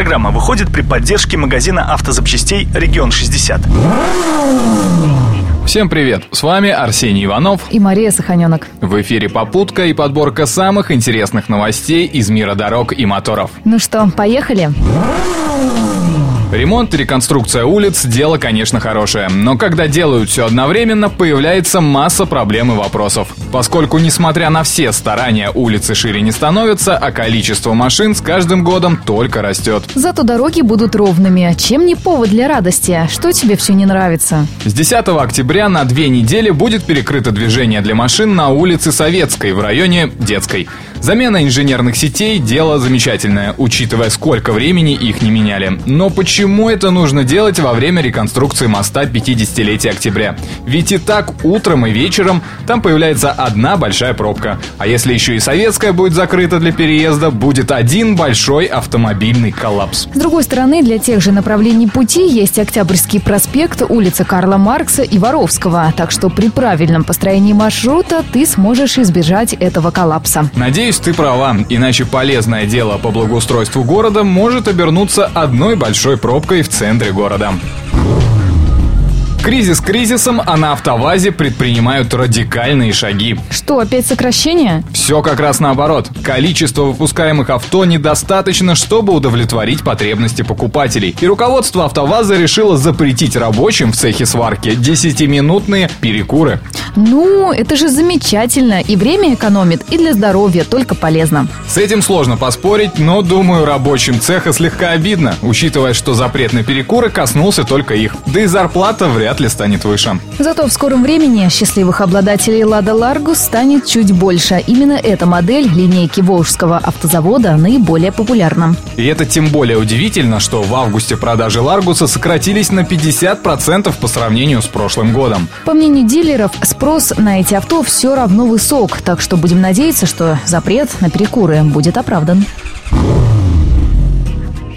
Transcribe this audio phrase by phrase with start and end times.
[0.00, 3.60] Программа выходит при поддержке магазина автозапчастей «Регион 60».
[5.66, 6.22] Всем привет!
[6.32, 8.66] С вами Арсений Иванов и Мария Саханенок.
[8.80, 13.50] В эфире «Попутка» и подборка самых интересных новостей из мира дорог и моторов.
[13.66, 14.70] Ну что, поехали?
[16.52, 19.28] Ремонт и реконструкция улиц– дело, конечно, хорошее.
[19.28, 23.28] Но когда делают все одновременно, появляется масса проблем и вопросов.
[23.52, 29.00] Поскольку, несмотря на все старания, улицы шире не становятся, а количество машин с каждым годом
[29.06, 29.84] только растет.
[29.94, 31.54] Зато дороги будут ровными.
[31.56, 33.08] Чем не повод для радости?
[33.08, 34.44] Что тебе все не нравится?
[34.64, 39.60] С 10 октября на две недели будет перекрыто движение для машин на улице Советской в
[39.60, 40.66] районе Детской.
[41.00, 45.80] Замена инженерных сетей– дело замечательное, учитывая, сколько времени их не меняли.
[45.86, 50.36] Но почему это нужно делать во время реконструкции моста 50-летия октября?
[50.66, 54.58] Ведь и так утром и вечером там появляется одна большая пробка.
[54.78, 60.08] А если еще и советская будет закрыта для переезда, будет один большой автомобильный коллапс.
[60.12, 65.18] С другой стороны, для тех же направлений пути есть Октябрьский проспект, улица Карла Маркса и
[65.18, 65.92] Воровского.
[65.96, 70.50] Так что при правильном построении маршрута ты сможешь избежать этого коллапса.
[70.54, 76.29] Надеюсь, Надеюсь, ты права, иначе полезное дело по благоустройству города может обернуться одной большой пробкой
[76.62, 77.52] в центре города.
[79.42, 83.38] Кризис кризисом, а на автовазе предпринимают радикальные шаги.
[83.48, 84.84] Что, опять сокращение?
[84.92, 86.10] Все как раз наоборот.
[86.22, 91.16] Количество выпускаемых авто недостаточно, чтобы удовлетворить потребности покупателей.
[91.22, 96.60] И руководство автоваза решило запретить рабочим в цехе сварки 10-минутные перекуры.
[96.94, 98.82] Ну, это же замечательно.
[98.82, 101.48] И время экономит, и для здоровья только полезно.
[101.66, 107.08] С этим сложно поспорить, но, думаю, рабочим цеха слегка обидно, учитывая, что запрет на перекуры
[107.08, 108.14] коснулся только их.
[108.26, 110.18] Да и зарплата вряд вряд ли станет выше.
[110.40, 114.60] Зато в скором времени счастливых обладателей «Лада Ларгус» станет чуть больше.
[114.66, 118.74] Именно эта модель линейки Волжского автозавода наиболее популярна.
[118.96, 124.62] И это тем более удивительно, что в августе продажи «Ларгуса» сократились на 50% по сравнению
[124.62, 125.48] с прошлым годом.
[125.64, 130.40] По мнению дилеров, спрос на эти авто все равно высок, так что будем надеяться, что
[130.44, 132.44] запрет на перекуры будет оправдан.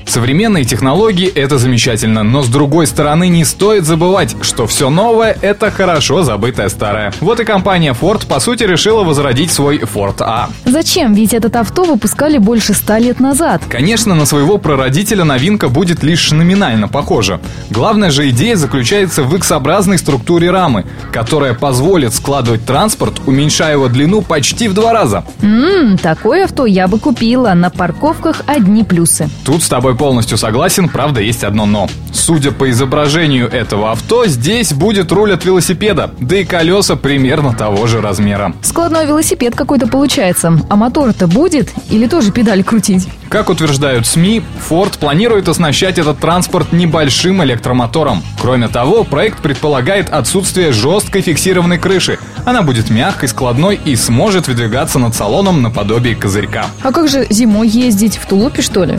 [0.05, 5.71] Современные технологии– это замечательно, но с другой стороны не стоит забывать, что все новое– это
[5.71, 7.13] хорошо забытое старое.
[7.19, 10.49] Вот и компания Ford, по сути, решила возродить свой Ford A.
[10.65, 11.13] Зачем?
[11.13, 13.61] Ведь этот авто выпускали больше ста лет назад.
[13.69, 17.39] Конечно, на своего прародителя новинка будет лишь номинально похожа.
[17.69, 24.21] Главная же идея заключается в X-образной структуре рамы, которая позволит складывать транспорт, уменьшая его длину
[24.21, 25.23] почти в два раза.
[25.41, 27.53] Ммм, такое авто я бы купила.
[27.53, 29.29] На парковках одни плюсы.
[29.45, 31.87] Тут с тобой полностью согласен, правда есть одно но.
[32.11, 37.87] Судя по изображению этого авто, здесь будет руль от велосипеда, да и колеса примерно того
[37.87, 38.53] же размера.
[38.61, 40.59] Складной велосипед какой-то получается.
[40.69, 43.07] А мотор-то будет или тоже педаль крутить?
[43.29, 48.21] Как утверждают СМИ, Ford планирует оснащать этот транспорт небольшим электромотором.
[48.39, 52.19] Кроме того, проект предполагает отсутствие жесткой фиксированной крыши.
[52.45, 56.67] Она будет мягкой, складной и сможет выдвигаться над салоном наподобие козырька.
[56.83, 58.17] А как же зимой ездить?
[58.17, 58.97] В тулупе, что ли?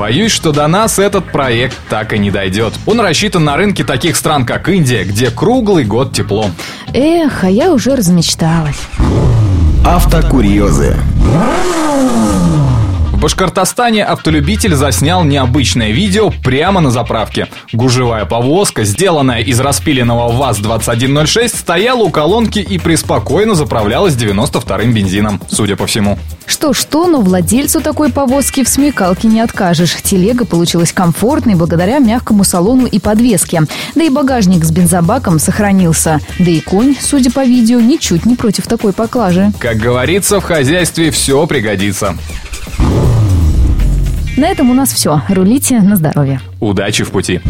[0.00, 2.72] Боюсь, что до нас этот проект так и не дойдет.
[2.86, 6.46] Он рассчитан на рынке таких стран, как Индия, где круглый год тепло.
[6.94, 8.80] Эх, а я уже размечталась.
[9.84, 10.96] Автокурьезы.
[13.20, 17.48] В Башкортостане автолюбитель заснял необычное видео прямо на заправке.
[17.70, 25.76] Гужевая повозка, сделанная из распиленного ВАЗ-2106, стояла у колонки и преспокойно заправлялась 92-м бензином, судя
[25.76, 26.18] по всему.
[26.46, 29.96] Что-что, но владельцу такой повозки в смекалке не откажешь.
[30.02, 33.64] Телега получилась комфортной благодаря мягкому салону и подвеске.
[33.94, 36.20] Да и багажник с бензобаком сохранился.
[36.38, 39.52] Да и конь, судя по видео, ничуть не против такой поклажи.
[39.58, 42.16] Как говорится, в хозяйстве все пригодится.
[44.36, 45.22] На этом у нас все.
[45.28, 46.40] Рулите на здоровье.
[46.60, 47.40] Удачи в пути.